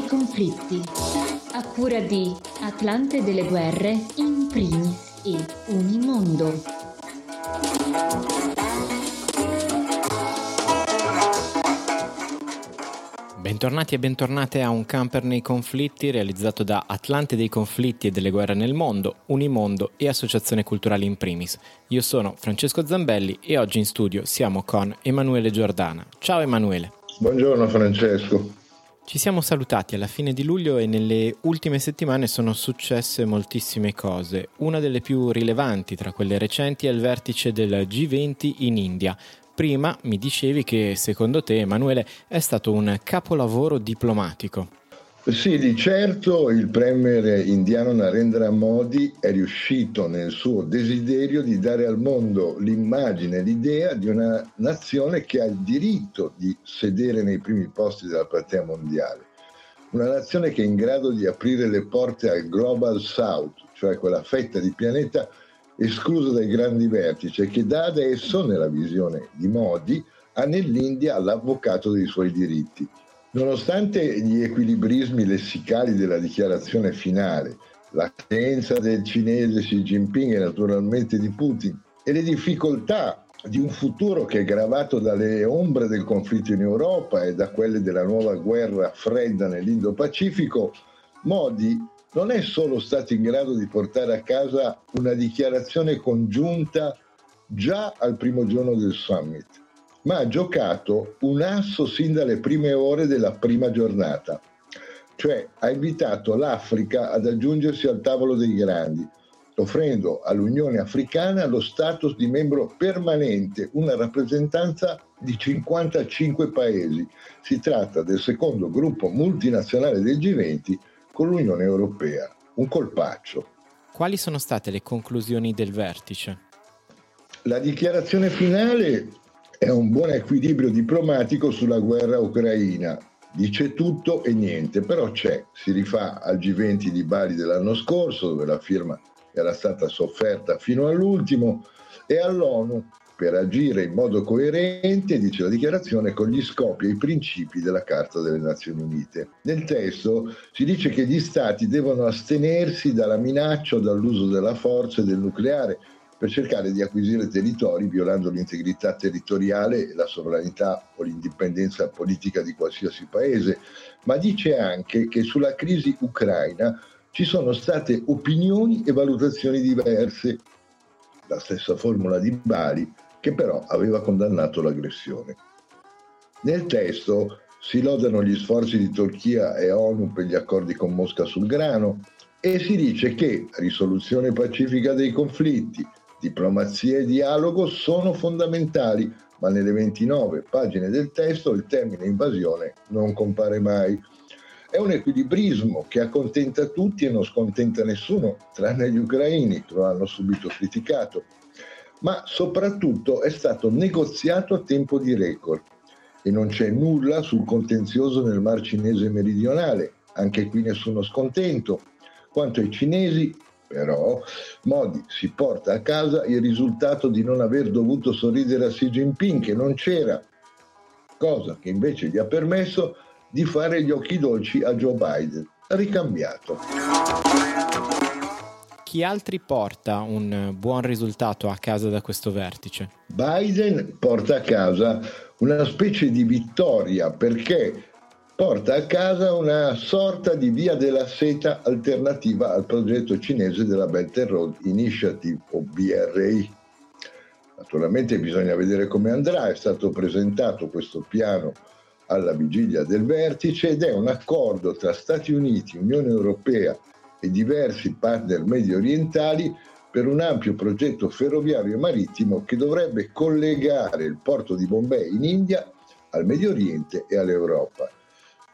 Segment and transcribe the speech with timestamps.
[0.00, 0.80] nei conflitti.
[1.52, 6.62] A cura di Atlante delle guerre in primis e Unimondo.
[13.40, 18.30] Bentornati e bentornate a Un camper nei conflitti realizzato da Atlante dei conflitti e delle
[18.30, 21.58] guerre nel mondo, Unimondo e Associazione Culturale in primis.
[21.88, 26.06] Io sono Francesco Zambelli e oggi in studio siamo con Emanuele Giordana.
[26.18, 26.92] Ciao Emanuele.
[27.18, 28.59] Buongiorno Francesco.
[29.10, 34.50] Ci siamo salutati alla fine di luglio e nelle ultime settimane sono successe moltissime cose.
[34.58, 39.18] Una delle più rilevanti tra quelle recenti è il vertice del G20 in India.
[39.52, 44.79] Prima mi dicevi che secondo te Emanuele è stato un capolavoro diplomatico.
[45.22, 51.84] Sì, di certo il premier indiano Narendra Modi è riuscito nel suo desiderio di dare
[51.84, 57.68] al mondo l'immagine, l'idea di una nazione che ha il diritto di sedere nei primi
[57.68, 59.26] posti della platea mondiale.
[59.90, 64.22] Una nazione che è in grado di aprire le porte al Global South, cioè quella
[64.22, 65.28] fetta di pianeta
[65.76, 72.06] esclusa dai grandi vertici che da adesso, nella visione di Modi, ha nell'India l'avvocato dei
[72.06, 72.88] suoi diritti
[73.32, 77.56] Nonostante gli equilibrismi lessicali della dichiarazione finale,
[77.90, 83.68] la credenza del cinese Xi Jinping e naturalmente di Putin e le difficoltà di un
[83.68, 88.34] futuro che è gravato dalle ombre del conflitto in Europa e da quelle della nuova
[88.34, 90.72] guerra fredda nell'Indo-Pacifico,
[91.22, 91.78] Modi
[92.14, 96.96] non è solo stato in grado di portare a casa una dichiarazione congiunta
[97.46, 99.46] già al primo giorno del summit,
[100.02, 104.40] ma ha giocato un asso sin dalle prime ore della prima giornata,
[105.16, 109.06] cioè ha invitato l'Africa ad aggiungersi al tavolo dei grandi,
[109.56, 117.06] offrendo all'Unione Africana lo status di membro permanente, una rappresentanza di 55 paesi.
[117.42, 120.74] Si tratta del secondo gruppo multinazionale del G20
[121.12, 123.46] con l'Unione Europea, un colpaccio.
[123.92, 126.48] Quali sono state le conclusioni del vertice?
[127.42, 129.08] La dichiarazione finale
[129.62, 132.98] è un buon equilibrio diplomatico sulla guerra ucraina.
[133.30, 135.44] Dice tutto e niente, però c'è.
[135.52, 138.98] Si rifà al G20 di Bali dell'anno scorso, dove la firma
[139.34, 141.66] era stata sofferta fino all'ultimo,
[142.06, 142.82] e all'ONU
[143.14, 147.84] per agire in modo coerente, dice la dichiarazione, con gli scopi e i principi della
[147.84, 149.28] Carta delle Nazioni Unite.
[149.42, 155.02] Nel testo si dice che gli Stati devono astenersi dalla minaccia o dall'uso della forza
[155.02, 155.78] e del nucleare,
[156.20, 163.06] per cercare di acquisire territori violando l'integrità territoriale, la sovranità o l'indipendenza politica di qualsiasi
[163.10, 163.58] paese,
[164.04, 166.78] ma dice anche che sulla crisi ucraina
[167.10, 170.36] ci sono state opinioni e valutazioni diverse,
[171.26, 175.34] la stessa formula di Bali, che però aveva condannato l'aggressione.
[176.42, 181.24] Nel testo si lodano gli sforzi di Turchia e ONU per gli accordi con Mosca
[181.24, 182.00] sul grano
[182.40, 185.86] e si dice che risoluzione pacifica dei conflitti,
[186.20, 193.14] Diplomazia e dialogo sono fondamentali, ma nelle 29 pagine del testo il termine invasione non
[193.14, 193.98] compare mai.
[194.70, 199.86] È un equilibrismo che accontenta tutti e non scontenta nessuno, tranne gli ucraini che lo
[199.86, 201.24] hanno subito criticato,
[202.00, 205.62] ma soprattutto è stato negoziato a tempo di record
[206.22, 211.80] e non c'è nulla sul contenzioso nel Mar Cinese meridionale, anche qui nessuno scontento.
[212.30, 213.34] Quanto ai cinesi,
[213.72, 214.20] però
[214.64, 219.40] Modi si porta a casa il risultato di non aver dovuto sorridere a Xi Jinping
[219.40, 220.20] che non c'era,
[221.16, 222.96] cosa che invece gli ha permesso
[223.30, 226.58] di fare gli occhi dolci a Joe Biden, ricambiato.
[228.82, 232.90] Chi altri porta un buon risultato a casa da questo vertice?
[233.06, 235.00] Biden porta a casa
[235.38, 237.89] una specie di vittoria perché
[238.40, 244.16] porta a casa una sorta di via della seta alternativa al progetto cinese della Belt
[244.16, 246.50] and Road Initiative o BRI.
[247.58, 251.52] Naturalmente bisogna vedere come andrà, è stato presentato questo piano
[252.06, 256.74] alla vigilia del vertice ed è un accordo tra Stati Uniti, Unione Europea
[257.20, 259.54] e diversi partner medio orientali
[259.90, 265.24] per un ampio progetto ferroviario e marittimo che dovrebbe collegare il porto di Bombay in
[265.24, 265.70] India
[266.12, 267.90] al Medio Oriente e all'Europa.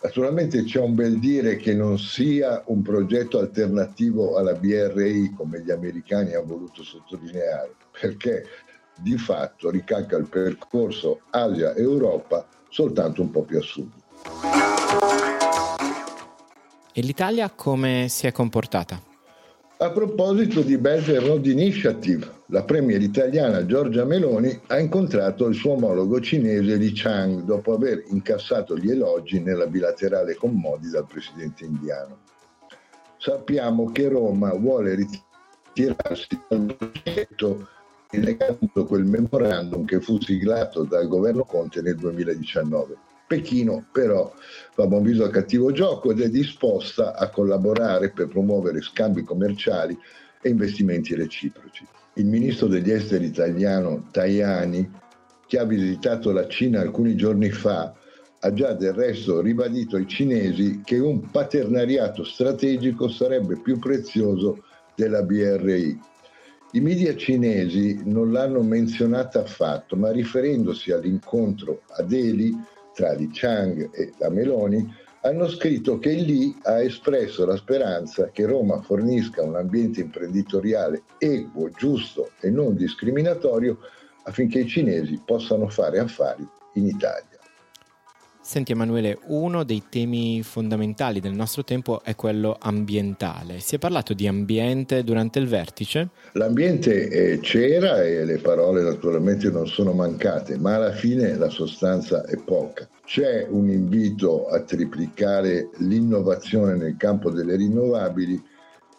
[0.02, 5.70] Naturalmente c'è un bel dire che non sia un progetto alternativo alla BRI come gli
[5.70, 8.44] americani hanno voluto sottolineare, perché
[8.98, 13.90] di fatto ricalca il percorso Asia-Europa soltanto un po' più a sud.
[16.92, 19.15] E l'Italia come si è comportata?
[19.78, 25.72] A proposito di Belt Road Initiative, la premier italiana Giorgia Meloni ha incontrato il suo
[25.72, 31.66] omologo cinese Li Chang dopo aver incassato gli elogi nella bilaterale con Modi dal presidente
[31.66, 32.20] indiano.
[33.18, 37.68] Sappiamo che Roma vuole ritirarsi dal progetto
[38.12, 42.96] negando quel memorandum che fu siglato dal governo Conte nel 2019.
[43.26, 44.32] Pechino però
[44.72, 49.98] fa buon viso al cattivo gioco ed è disposta a collaborare per promuovere scambi commerciali
[50.40, 51.84] e investimenti reciproci.
[52.14, 54.88] Il ministro degli esteri italiano Tajani,
[55.46, 57.92] che ha visitato la Cina alcuni giorni fa,
[58.38, 64.62] ha già del resto ribadito ai cinesi che un paternariato strategico sarebbe più prezioso
[64.94, 65.98] della BRI.
[66.72, 72.54] I media cinesi non l'hanno menzionata affatto, ma riferendosi all'incontro a Delhi
[72.96, 74.90] tra Li Chang e la Meloni,
[75.20, 81.68] hanno scritto che lì ha espresso la speranza che Roma fornisca un ambiente imprenditoriale equo,
[81.70, 83.78] giusto e non discriminatorio
[84.24, 87.35] affinché i cinesi possano fare affari in Italia.
[88.46, 93.58] Senti Emanuele, uno dei temi fondamentali del nostro tempo è quello ambientale.
[93.58, 96.10] Si è parlato di ambiente durante il vertice?
[96.34, 102.24] L'ambiente eh, c'era e le parole naturalmente non sono mancate, ma alla fine la sostanza
[102.24, 102.88] è poca.
[103.04, 108.40] C'è un invito a triplicare l'innovazione nel campo delle rinnovabili,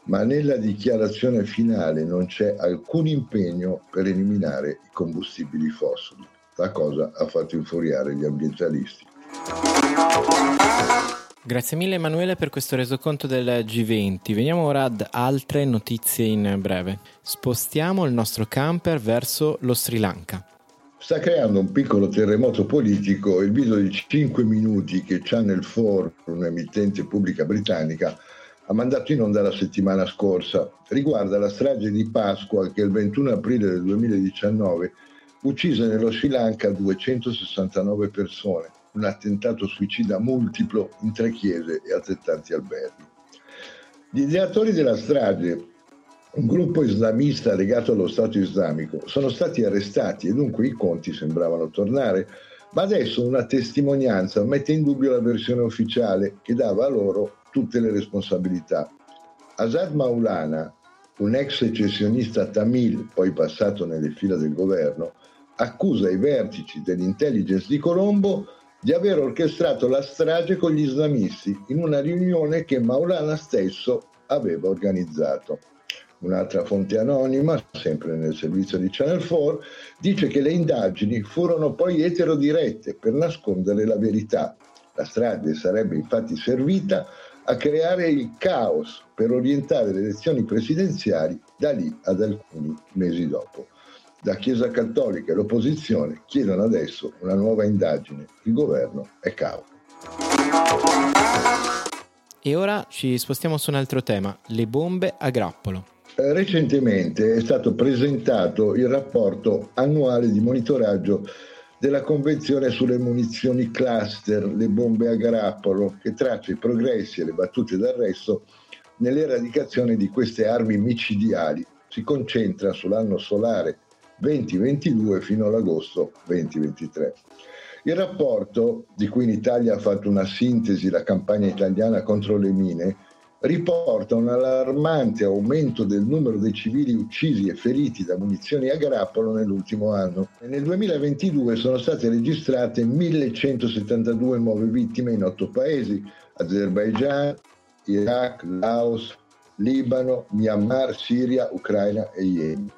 [0.07, 6.27] ma nella dichiarazione finale non c'è alcun impegno per eliminare i combustibili fossili.
[6.57, 9.06] La cosa ha fatto infuriare gli ambientalisti.
[11.47, 14.35] Grazie mille Emanuele per questo resoconto del G20.
[14.35, 16.99] Veniamo ora ad altre notizie in breve.
[17.21, 20.45] Spostiamo il nostro camper verso lo Sri Lanka.
[20.97, 27.05] Sta creando un piccolo terremoto politico il video di 5 minuti che Channel 4, un'emittente
[27.05, 28.17] pubblica britannica,
[28.65, 30.69] ha mandato in onda la settimana scorsa.
[30.89, 34.91] Riguarda la strage di Pasqua che il 21 aprile del 2019
[35.43, 42.53] uccise nello Sri Lanka 269 persone un attentato suicida multiplo in tre chiese e altrettanti
[42.53, 43.05] alberghi.
[44.09, 45.67] Gli ideatori della strage,
[46.31, 51.69] un gruppo islamista legato allo Stato islamico, sono stati arrestati e dunque i conti sembravano
[51.69, 52.27] tornare,
[52.71, 57.79] ma adesso una testimonianza mette in dubbio la versione ufficiale che dava a loro tutte
[57.79, 58.91] le responsabilità.
[59.55, 60.73] Asad Maulana,
[61.19, 65.13] un ex secessionista tamil, poi passato nelle fila del governo,
[65.55, 68.45] accusa i vertici dell'intelligence di Colombo
[68.87, 74.69] di aver orchestrato la strage con gli islamisti in una riunione che Maulana stesso aveva
[74.69, 75.59] organizzato.
[76.19, 79.61] Un'altra fonte anonima, sempre nel servizio di Channel 4,
[79.99, 84.55] dice che le indagini furono poi eterodirette per nascondere la verità.
[84.95, 87.07] La strage sarebbe infatti servita
[87.43, 93.67] a creare il caos per orientare le elezioni presidenziali da lì ad alcuni mesi dopo.
[94.23, 98.25] La Chiesa Cattolica e l'opposizione chiedono adesso una nuova indagine.
[98.43, 99.75] Il governo è cauto.
[102.41, 105.85] E ora ci spostiamo su un altro tema, le bombe a grappolo.
[106.15, 111.23] Eh, recentemente è stato presentato il rapporto annuale di monitoraggio
[111.79, 117.33] della Convenzione sulle munizioni cluster, le bombe a grappolo, che traccia i progressi e le
[117.33, 118.45] battute d'arresto
[118.97, 121.63] nell'eradicazione di queste armi micidiali.
[121.87, 123.77] Si concentra sull'anno solare
[124.19, 127.13] 2022 fino all'agosto 2023.
[127.83, 132.51] Il rapporto, di cui in Italia ha fatto una sintesi la campagna italiana contro le
[132.51, 132.95] mine,
[133.39, 139.31] riporta un allarmante aumento del numero dei civili uccisi e feriti da munizioni a grappolo
[139.33, 140.29] nell'ultimo anno.
[140.39, 147.35] E nel 2022 sono state registrate 1172 nuove vittime in otto paesi, Azerbaijan,
[147.85, 149.15] Iraq, Laos,
[149.57, 152.71] Libano, Myanmar, Siria, Ucraina e Yemen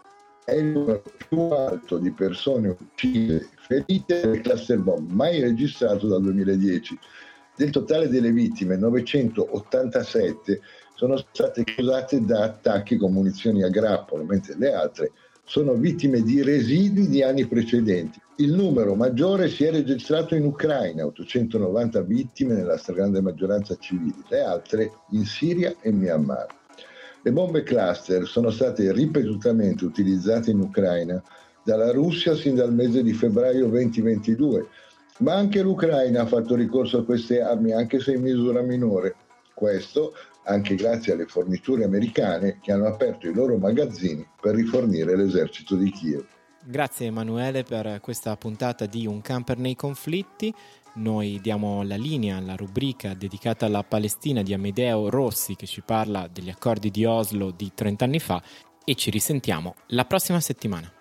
[0.49, 6.07] è il numero più alto di persone uccise e ferite del cluster bomb mai registrato
[6.07, 6.97] dal 2010.
[7.55, 10.61] Del totale delle vittime, 987
[10.95, 15.11] sono state causate da attacchi con munizioni a grappolo, mentre le altre
[15.43, 18.21] sono vittime di residui di anni precedenti.
[18.37, 24.41] Il numero maggiore si è registrato in Ucraina, 890 vittime nella stragrande maggioranza civili, le
[24.41, 26.58] altre in Siria e Myanmar.
[27.21, 31.21] Le bombe cluster sono state ripetutamente utilizzate in Ucraina
[31.63, 34.67] dalla Russia sin dal mese di febbraio 2022,
[35.19, 39.15] ma anche l'Ucraina ha fatto ricorso a queste armi, anche se in misura minore.
[39.53, 40.13] Questo
[40.45, 45.91] anche grazie alle forniture americane che hanno aperto i loro magazzini per rifornire l'esercito di
[45.91, 46.25] Kiev.
[46.61, 50.53] Grazie Emanuele per questa puntata di Un camper nei conflitti.
[50.95, 56.27] Noi diamo la linea alla rubrica dedicata alla Palestina di Amedeo Rossi che ci parla
[56.27, 58.41] degli accordi di Oslo di 30 anni fa
[58.83, 60.91] e ci risentiamo la prossima settimana.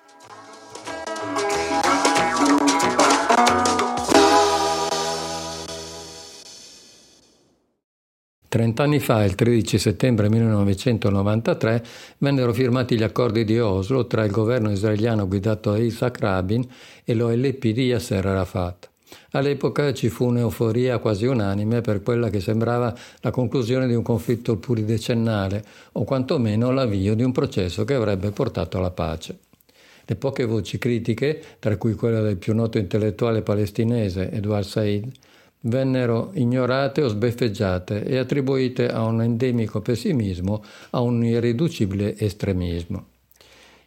[8.49, 11.85] Trent'anni fa, il 13 settembre 1993,
[12.19, 16.67] vennero firmati gli accordi di Oslo tra il governo israeliano guidato da Isaac Rabin
[17.05, 18.91] e l'OLP di Yasser Arafat.
[19.33, 24.57] All'epoca ci fu un'euforia quasi unanime per quella che sembrava la conclusione di un conflitto
[24.57, 29.39] pluridecennale o quantomeno l'avvio di un processo che avrebbe portato alla pace.
[30.05, 35.13] Le poche voci critiche, tra cui quella del più noto intellettuale palestinese Edward Said,
[35.63, 43.07] vennero ignorate o sbeffeggiate e attribuite a un endemico pessimismo, a un irriducibile estremismo.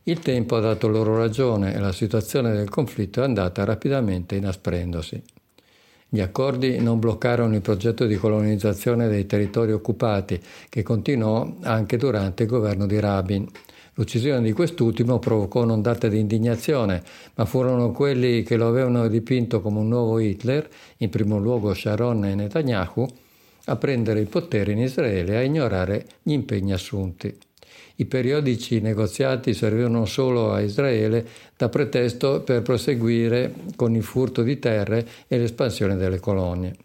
[0.03, 5.21] Il tempo ha dato loro ragione e la situazione del conflitto è andata rapidamente inasprendosi.
[6.09, 12.43] Gli accordi non bloccarono il progetto di colonizzazione dei territori occupati, che continuò anche durante
[12.43, 13.47] il governo di Rabin.
[13.93, 17.03] L'uccisione di quest'ultimo provocò un'ondata di indignazione,
[17.35, 20.67] ma furono quelli che lo avevano dipinto come un nuovo Hitler,
[20.97, 23.05] in primo luogo Sharon e Netanyahu,
[23.65, 27.37] a prendere il potere in Israele e a ignorare gli impegni assunti.
[27.95, 31.25] I periodici negoziati servivano solo a Israele
[31.55, 36.75] da pretesto per proseguire con il furto di terre e l'espansione delle colonie.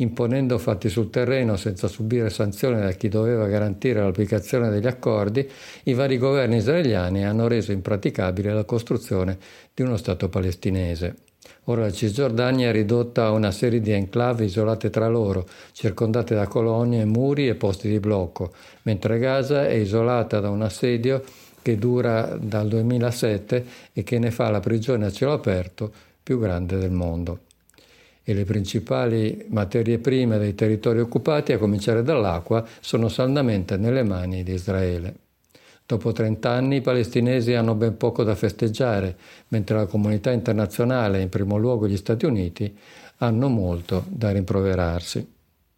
[0.00, 5.48] Imponendo fatti sul terreno senza subire sanzioni da chi doveva garantire l'applicazione degli accordi,
[5.84, 9.38] i vari governi israeliani hanno reso impraticabile la costruzione
[9.74, 11.27] di uno Stato palestinese.
[11.64, 16.46] Ora la Cisgiordania è ridotta a una serie di enclave isolate tra loro, circondate da
[16.46, 18.52] colonie, muri e posti di blocco,
[18.82, 21.22] mentre Gaza è isolata da un assedio
[21.60, 26.78] che dura dal 2007 e che ne fa la prigione a cielo aperto più grande
[26.78, 27.40] del mondo.
[28.22, 34.42] E le principali materie prime dei territori occupati, a cominciare dall'acqua, sono saldamente nelle mani
[34.42, 35.27] di Israele.
[35.88, 39.16] Dopo 30 anni i palestinesi hanno ben poco da festeggiare,
[39.48, 42.76] mentre la comunità internazionale, in primo luogo gli Stati Uniti,
[43.20, 45.37] hanno molto da rimproverarsi.